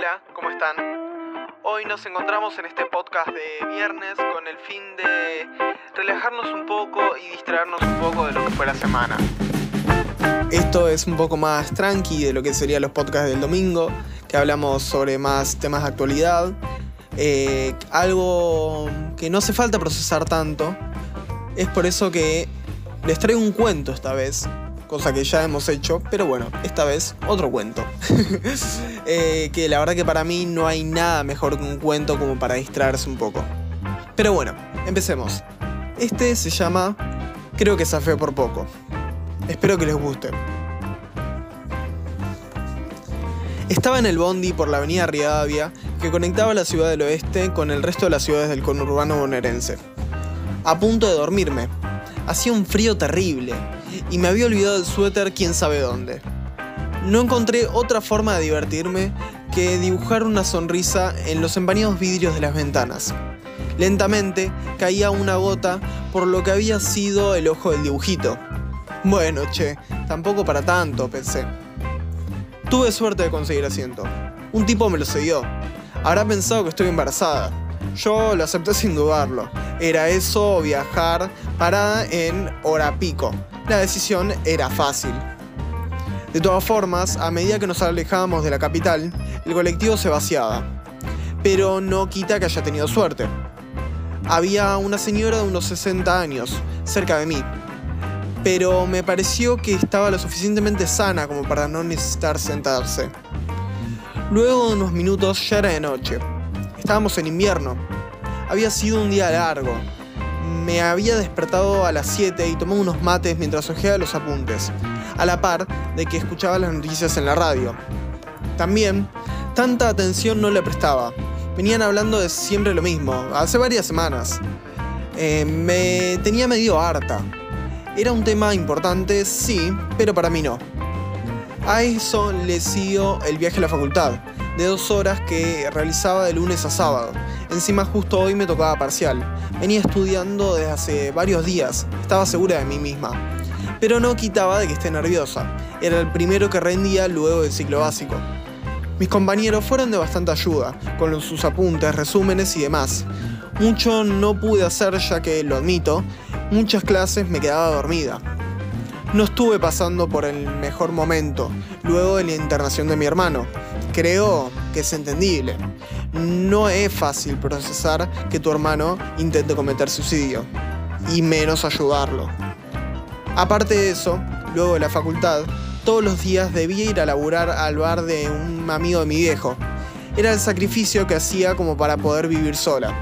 Hola, 0.00 0.22
¿cómo 0.32 0.48
están? 0.48 0.76
Hoy 1.62 1.84
nos 1.84 2.06
encontramos 2.06 2.58
en 2.58 2.64
este 2.64 2.86
podcast 2.86 3.28
de 3.28 3.66
viernes 3.66 4.14
con 4.16 4.48
el 4.48 4.56
fin 4.56 4.80
de 4.96 5.46
relajarnos 5.94 6.46
un 6.54 6.64
poco 6.64 7.18
y 7.18 7.28
distraernos 7.32 7.82
un 7.82 8.00
poco 8.00 8.24
de 8.24 8.32
lo 8.32 8.42
que 8.46 8.50
fue 8.52 8.64
la 8.64 8.74
semana. 8.74 9.18
Esto 10.50 10.88
es 10.88 11.06
un 11.06 11.18
poco 11.18 11.36
más 11.36 11.74
tranqui 11.74 12.24
de 12.24 12.32
lo 12.32 12.42
que 12.42 12.54
serían 12.54 12.80
los 12.80 12.92
podcasts 12.92 13.28
del 13.28 13.42
domingo, 13.42 13.90
que 14.26 14.38
hablamos 14.38 14.82
sobre 14.82 15.18
más 15.18 15.58
temas 15.58 15.82
de 15.82 15.88
actualidad. 15.90 16.50
Eh, 17.18 17.74
algo 17.90 18.88
que 19.18 19.28
no 19.28 19.36
hace 19.36 19.52
falta 19.52 19.78
procesar 19.78 20.24
tanto. 20.24 20.74
Es 21.56 21.68
por 21.68 21.84
eso 21.84 22.10
que 22.10 22.48
les 23.04 23.18
traigo 23.18 23.38
un 23.38 23.52
cuento 23.52 23.92
esta 23.92 24.14
vez, 24.14 24.48
cosa 24.90 25.12
que 25.12 25.22
ya 25.22 25.44
hemos 25.44 25.68
hecho, 25.68 26.02
pero 26.10 26.26
bueno, 26.26 26.46
esta 26.64 26.84
vez 26.84 27.14
otro 27.28 27.48
cuento. 27.50 27.84
Eh, 29.06 29.50
que 29.52 29.68
la 29.68 29.80
verdad 29.80 29.94
que 29.94 30.04
para 30.04 30.22
mí 30.22 30.44
no 30.44 30.68
hay 30.68 30.84
nada 30.84 31.24
mejor 31.24 31.58
que 31.58 31.64
un 31.64 31.78
cuento 31.78 32.16
como 32.16 32.38
para 32.38 32.54
distraerse 32.54 33.08
un 33.08 33.16
poco. 33.16 33.42
Pero 34.14 34.32
bueno, 34.32 34.54
empecemos. 34.86 35.42
Este 35.98 36.36
se 36.36 36.50
llama 36.50 36.96
Creo 37.56 37.76
que 37.76 37.84
zafé 37.84 38.16
por 38.16 38.34
poco. 38.34 38.66
Espero 39.48 39.78
que 39.78 39.86
les 39.86 39.96
guste. 39.96 40.30
Estaba 43.68 43.98
en 43.98 44.06
el 44.06 44.18
bondi 44.18 44.52
por 44.52 44.68
la 44.68 44.76
avenida 44.76 45.06
Rivadavia 45.06 45.72
que 46.00 46.10
conectaba 46.12 46.54
la 46.54 46.64
ciudad 46.64 46.90
del 46.90 47.02
oeste 47.02 47.52
con 47.52 47.72
el 47.72 47.82
resto 47.82 48.06
de 48.06 48.10
las 48.10 48.22
ciudades 48.22 48.48
del 48.48 48.62
conurbano 48.62 49.18
bonaerense. 49.18 49.76
A 50.62 50.78
punto 50.78 51.08
de 51.08 51.14
dormirme. 51.14 51.68
Hacía 52.26 52.52
un 52.52 52.64
frío 52.64 52.96
terrible 52.96 53.54
y 54.10 54.18
me 54.18 54.28
había 54.28 54.46
olvidado 54.46 54.76
el 54.76 54.84
suéter 54.84 55.32
quién 55.32 55.54
sabe 55.54 55.80
dónde. 55.80 56.20
No 57.06 57.20
encontré 57.20 57.66
otra 57.66 58.00
forma 58.00 58.34
de 58.36 58.42
divertirme 58.42 59.12
que 59.54 59.78
dibujar 59.78 60.22
una 60.22 60.44
sonrisa 60.44 61.14
en 61.26 61.40
los 61.40 61.56
empañados 61.56 61.98
vidrios 61.98 62.34
de 62.34 62.40
las 62.40 62.54
ventanas. 62.54 63.14
Lentamente 63.78 64.52
caía 64.78 65.10
una 65.10 65.36
gota 65.36 65.80
por 66.12 66.26
lo 66.26 66.42
que 66.42 66.50
había 66.50 66.78
sido 66.80 67.34
el 67.34 67.48
ojo 67.48 67.70
del 67.70 67.82
dibujito. 67.82 68.36
Bueno, 69.02 69.42
che, 69.50 69.76
tampoco 70.06 70.44
para 70.44 70.60
tanto, 70.62 71.08
pensé. 71.08 71.46
Tuve 72.68 72.92
suerte 72.92 73.22
de 73.22 73.30
conseguir 73.30 73.64
asiento. 73.64 74.04
Un 74.52 74.66
tipo 74.66 74.90
me 74.90 74.98
lo 74.98 75.04
cedió. 75.04 75.42
Habrá 76.04 76.24
pensado 76.24 76.64
que 76.64 76.68
estoy 76.68 76.88
embarazada. 76.88 77.50
Yo 77.96 78.36
lo 78.36 78.44
acepté 78.44 78.74
sin 78.74 78.94
dudarlo. 78.94 79.50
Era 79.80 80.08
eso 80.08 80.60
viajar 80.60 81.30
parada 81.58 82.04
en 82.10 82.50
hora 82.62 82.98
pico. 82.98 83.32
La 83.70 83.78
decisión 83.78 84.34
era 84.44 84.68
fácil. 84.68 85.12
De 86.32 86.40
todas 86.40 86.64
formas, 86.64 87.16
a 87.16 87.30
medida 87.30 87.60
que 87.60 87.68
nos 87.68 87.80
alejábamos 87.82 88.42
de 88.42 88.50
la 88.50 88.58
capital, 88.58 89.12
el 89.46 89.52
colectivo 89.52 89.96
se 89.96 90.08
vaciaba. 90.08 90.82
Pero 91.44 91.80
no 91.80 92.10
quita 92.10 92.40
que 92.40 92.46
haya 92.46 92.64
tenido 92.64 92.88
suerte. 92.88 93.28
Había 94.26 94.76
una 94.76 94.98
señora 94.98 95.36
de 95.36 95.44
unos 95.44 95.66
60 95.66 96.20
años, 96.20 96.60
cerca 96.82 97.18
de 97.18 97.26
mí. 97.26 97.44
Pero 98.42 98.88
me 98.88 99.04
pareció 99.04 99.56
que 99.56 99.74
estaba 99.74 100.10
lo 100.10 100.18
suficientemente 100.18 100.88
sana 100.88 101.28
como 101.28 101.42
para 101.42 101.68
no 101.68 101.84
necesitar 101.84 102.40
sentarse. 102.40 103.08
Luego 104.32 104.70
de 104.70 104.74
unos 104.74 104.90
minutos 104.90 105.48
ya 105.48 105.58
era 105.58 105.68
de 105.68 105.78
noche. 105.78 106.18
Estábamos 106.76 107.16
en 107.18 107.28
invierno. 107.28 107.76
Había 108.48 108.68
sido 108.68 109.00
un 109.00 109.12
día 109.12 109.30
largo. 109.30 109.80
Me 110.70 110.82
había 110.82 111.16
despertado 111.16 111.84
a 111.84 111.90
las 111.90 112.06
7 112.06 112.46
y 112.46 112.54
tomé 112.54 112.74
unos 112.74 113.02
mates 113.02 113.36
mientras 113.36 113.68
hojeaba 113.68 113.98
los 113.98 114.14
apuntes 114.14 114.70
a 115.18 115.26
la 115.26 115.40
par 115.40 115.66
de 115.96 116.06
que 116.06 116.16
escuchaba 116.16 116.60
las 116.60 116.72
noticias 116.72 117.16
en 117.16 117.26
la 117.26 117.34
radio. 117.34 117.74
También, 118.56 119.08
tanta 119.56 119.88
atención 119.88 120.40
no 120.40 120.48
le 120.48 120.62
prestaba. 120.62 121.12
Venían 121.56 121.82
hablando 121.82 122.20
de 122.20 122.28
siempre 122.28 122.72
lo 122.72 122.82
mismo, 122.82 123.12
hace 123.34 123.58
varias 123.58 123.84
semanas. 123.84 124.38
Eh, 125.16 125.44
me 125.44 126.22
tenía 126.22 126.46
medio 126.46 126.80
harta. 126.80 127.20
Era 127.96 128.12
un 128.12 128.22
tema 128.22 128.54
importante, 128.54 129.24
sí, 129.24 129.76
pero 129.98 130.14
para 130.14 130.30
mí 130.30 130.40
no. 130.40 130.56
A 131.66 131.82
eso 131.82 132.30
le 132.32 132.60
siguió 132.60 133.20
el 133.24 133.38
viaje 133.38 133.58
a 133.58 133.62
la 133.62 133.68
facultad, 133.68 134.20
de 134.60 134.66
dos 134.66 134.90
horas 134.90 135.20
que 135.22 135.70
realizaba 135.70 136.26
de 136.26 136.34
lunes 136.34 136.66
a 136.66 136.70
sábado. 136.70 137.12
Encima 137.50 137.86
justo 137.86 138.20
hoy 138.20 138.34
me 138.34 138.46
tocaba 138.46 138.78
parcial. 138.78 139.24
Venía 139.58 139.80
estudiando 139.80 140.54
desde 140.54 140.70
hace 140.70 141.10
varios 141.12 141.46
días, 141.46 141.86
estaba 142.02 142.26
segura 142.26 142.58
de 142.58 142.66
mí 142.66 142.78
misma 142.78 143.38
pero 143.80 143.98
no 143.98 144.14
quitaba 144.14 144.58
de 144.58 144.66
que 144.66 144.74
esté 144.74 144.90
nerviosa. 144.90 145.56
Era 145.80 145.98
el 145.98 146.12
primero 146.12 146.50
que 146.50 146.60
rendía 146.60 147.08
luego 147.08 147.42
del 147.42 147.50
ciclo 147.50 147.80
básico. 147.80 148.14
Mis 148.98 149.08
compañeros 149.08 149.64
fueron 149.64 149.90
de 149.90 149.96
bastante 149.96 150.30
ayuda, 150.30 150.78
con 150.98 151.18
sus 151.22 151.44
apuntes, 151.46 151.94
resúmenes 151.94 152.54
y 152.56 152.60
demás. 152.60 153.06
Mucho 153.58 154.04
no 154.04 154.38
pude 154.38 154.64
hacer 154.64 154.98
ya 154.98 155.22
que, 155.22 155.42
lo 155.42 155.56
admito, 155.56 156.04
muchas 156.50 156.84
clases 156.84 157.26
me 157.26 157.40
quedaba 157.40 157.74
dormida. 157.74 158.20
No 159.14 159.24
estuve 159.24 159.58
pasando 159.58 160.08
por 160.08 160.26
el 160.26 160.46
mejor 160.46 160.92
momento, 160.92 161.50
luego 161.82 162.16
de 162.16 162.24
la 162.24 162.34
internación 162.34 162.88
de 162.88 162.96
mi 162.96 163.06
hermano. 163.06 163.46
Creo 163.92 164.50
que 164.72 164.80
es 164.80 164.92
entendible. 164.92 165.56
No 166.12 166.68
es 166.68 166.92
fácil 166.92 167.36
procesar 167.36 168.08
que 168.28 168.38
tu 168.38 168.50
hermano 168.50 168.96
intente 169.18 169.54
cometer 169.54 169.90
suicidio, 169.90 170.44
y 171.12 171.22
menos 171.22 171.64
ayudarlo. 171.64 172.28
Aparte 173.36 173.74
de 173.74 173.90
eso, 173.90 174.20
luego 174.54 174.74
de 174.74 174.80
la 174.80 174.90
facultad, 174.90 175.42
todos 175.84 176.04
los 176.04 176.22
días 176.22 176.52
debía 176.52 176.90
ir 176.90 177.00
a 177.00 177.06
laburar 177.06 177.50
al 177.50 177.78
bar 177.78 178.02
de 178.02 178.30
un 178.30 178.70
amigo 178.70 179.00
de 179.00 179.06
mi 179.06 179.16
viejo. 179.16 179.56
Era 180.16 180.32
el 180.32 180.38
sacrificio 180.38 181.06
que 181.06 181.16
hacía 181.16 181.56
como 181.56 181.76
para 181.76 181.96
poder 181.96 182.28
vivir 182.28 182.54
sola. 182.56 182.94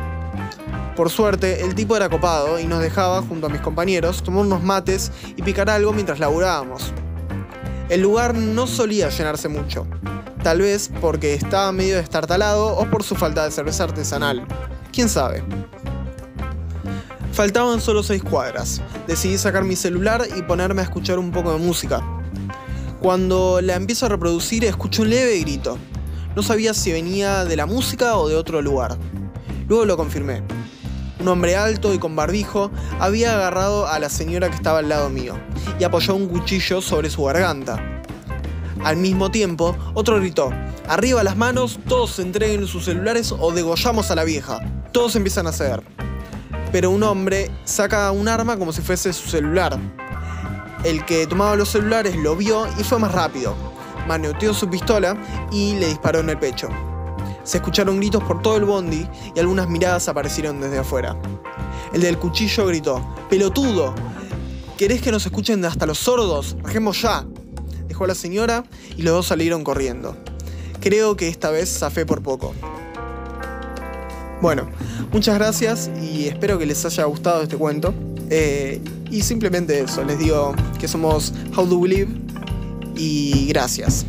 Por 0.96 1.10
suerte, 1.10 1.64
el 1.64 1.74
tipo 1.74 1.96
era 1.96 2.08
copado 2.08 2.58
y 2.58 2.64
nos 2.64 2.80
dejaba, 2.80 3.22
junto 3.22 3.46
a 3.46 3.50
mis 3.50 3.60
compañeros, 3.60 4.22
tomar 4.22 4.44
unos 4.44 4.62
mates 4.62 5.12
y 5.36 5.42
picar 5.42 5.70
algo 5.70 5.92
mientras 5.92 6.18
laburábamos. 6.18 6.92
El 7.88 8.02
lugar 8.02 8.34
no 8.34 8.66
solía 8.66 9.08
llenarse 9.08 9.48
mucho, 9.48 9.86
tal 10.42 10.60
vez 10.60 10.90
porque 11.00 11.34
estaba 11.34 11.72
medio 11.72 11.96
destartalado 11.96 12.76
o 12.76 12.90
por 12.90 13.02
su 13.02 13.14
falta 13.14 13.44
de 13.44 13.50
cerveza 13.50 13.84
artesanal. 13.84 14.46
¿Quién 14.92 15.08
sabe? 15.08 15.42
Faltaban 17.32 17.80
solo 17.80 18.02
seis 18.02 18.22
cuadras. 18.22 18.82
Decidí 19.06 19.38
sacar 19.38 19.64
mi 19.64 19.76
celular 19.76 20.26
y 20.36 20.42
ponerme 20.42 20.80
a 20.80 20.84
escuchar 20.84 21.18
un 21.18 21.30
poco 21.30 21.52
de 21.52 21.58
música. 21.58 22.02
Cuando 23.00 23.60
la 23.60 23.76
empiezo 23.76 24.06
a 24.06 24.08
reproducir 24.08 24.64
escucho 24.64 25.02
un 25.02 25.10
leve 25.10 25.38
grito. 25.40 25.78
No 26.34 26.42
sabía 26.42 26.74
si 26.74 26.92
venía 26.92 27.44
de 27.44 27.56
la 27.56 27.66
música 27.66 28.16
o 28.16 28.28
de 28.28 28.34
otro 28.34 28.60
lugar. 28.60 28.96
Luego 29.68 29.84
lo 29.84 29.96
confirmé. 29.96 30.42
Un 31.20 31.28
hombre 31.28 31.56
alto 31.56 31.92
y 31.94 31.98
con 31.98 32.16
barbijo 32.16 32.70
había 33.00 33.34
agarrado 33.34 33.86
a 33.86 33.98
la 33.98 34.08
señora 34.08 34.48
que 34.48 34.56
estaba 34.56 34.78
al 34.78 34.88
lado 34.88 35.08
mío 35.08 35.36
y 35.78 35.84
apoyó 35.84 36.14
un 36.14 36.28
cuchillo 36.28 36.80
sobre 36.80 37.10
su 37.10 37.24
garganta. 37.24 37.97
Al 38.84 38.96
mismo 38.96 39.30
tiempo, 39.30 39.76
otro 39.94 40.18
gritó, 40.18 40.50
arriba 40.86 41.22
las 41.22 41.36
manos, 41.36 41.78
todos 41.88 42.18
entreguen 42.18 42.66
sus 42.66 42.84
celulares 42.84 43.32
o 43.38 43.52
degollamos 43.52 44.10
a 44.10 44.14
la 44.14 44.24
vieja. 44.24 44.60
Todos 44.92 45.16
empiezan 45.16 45.46
a 45.46 45.52
ceder 45.52 45.82
pero 46.72 46.90
un 46.90 47.02
hombre 47.02 47.50
saca 47.64 48.10
un 48.12 48.28
arma 48.28 48.56
como 48.56 48.72
si 48.72 48.82
fuese 48.82 49.12
su 49.12 49.28
celular. 49.28 49.78
El 50.84 51.04
que 51.04 51.26
tomaba 51.26 51.56
los 51.56 51.70
celulares 51.70 52.16
lo 52.16 52.36
vio 52.36 52.66
y 52.78 52.84
fue 52.84 52.98
más 52.98 53.12
rápido. 53.12 53.54
Maneoteó 54.06 54.54
su 54.54 54.68
pistola 54.68 55.16
y 55.50 55.74
le 55.76 55.88
disparó 55.88 56.20
en 56.20 56.30
el 56.30 56.38
pecho. 56.38 56.68
Se 57.42 57.58
escucharon 57.58 57.96
gritos 57.96 58.22
por 58.24 58.42
todo 58.42 58.56
el 58.56 58.64
bondi 58.64 59.06
y 59.34 59.40
algunas 59.40 59.68
miradas 59.68 60.08
aparecieron 60.08 60.60
desde 60.60 60.78
afuera. 60.78 61.16
El 61.92 62.02
del 62.02 62.18
cuchillo 62.18 62.66
gritó, 62.66 63.02
¡Pelotudo! 63.30 63.94
¿Querés 64.76 65.00
que 65.00 65.10
nos 65.10 65.24
escuchen 65.24 65.64
hasta 65.64 65.86
los 65.86 65.98
sordos? 65.98 66.56
¡Bajemos 66.62 67.00
ya! 67.02 67.26
Dejó 67.88 68.04
a 68.04 68.08
la 68.08 68.14
señora 68.14 68.64
y 68.96 69.02
los 69.02 69.14
dos 69.14 69.26
salieron 69.26 69.64
corriendo. 69.64 70.16
Creo 70.80 71.16
que 71.16 71.28
esta 71.28 71.50
vez 71.50 71.78
zafé 71.78 72.06
por 72.06 72.22
poco. 72.22 72.54
Bueno, 74.40 74.68
muchas 75.12 75.34
gracias 75.34 75.90
y 76.00 76.28
espero 76.28 76.58
que 76.58 76.66
les 76.66 76.84
haya 76.84 77.04
gustado 77.04 77.42
este 77.42 77.56
cuento. 77.56 77.92
Eh, 78.30 78.80
y 79.10 79.22
simplemente 79.22 79.80
eso, 79.80 80.04
les 80.04 80.18
digo 80.18 80.54
que 80.78 80.86
somos 80.86 81.32
How 81.56 81.66
Do 81.66 81.78
We 81.78 81.88
Live 81.88 82.10
y 82.96 83.46
gracias. 83.48 84.06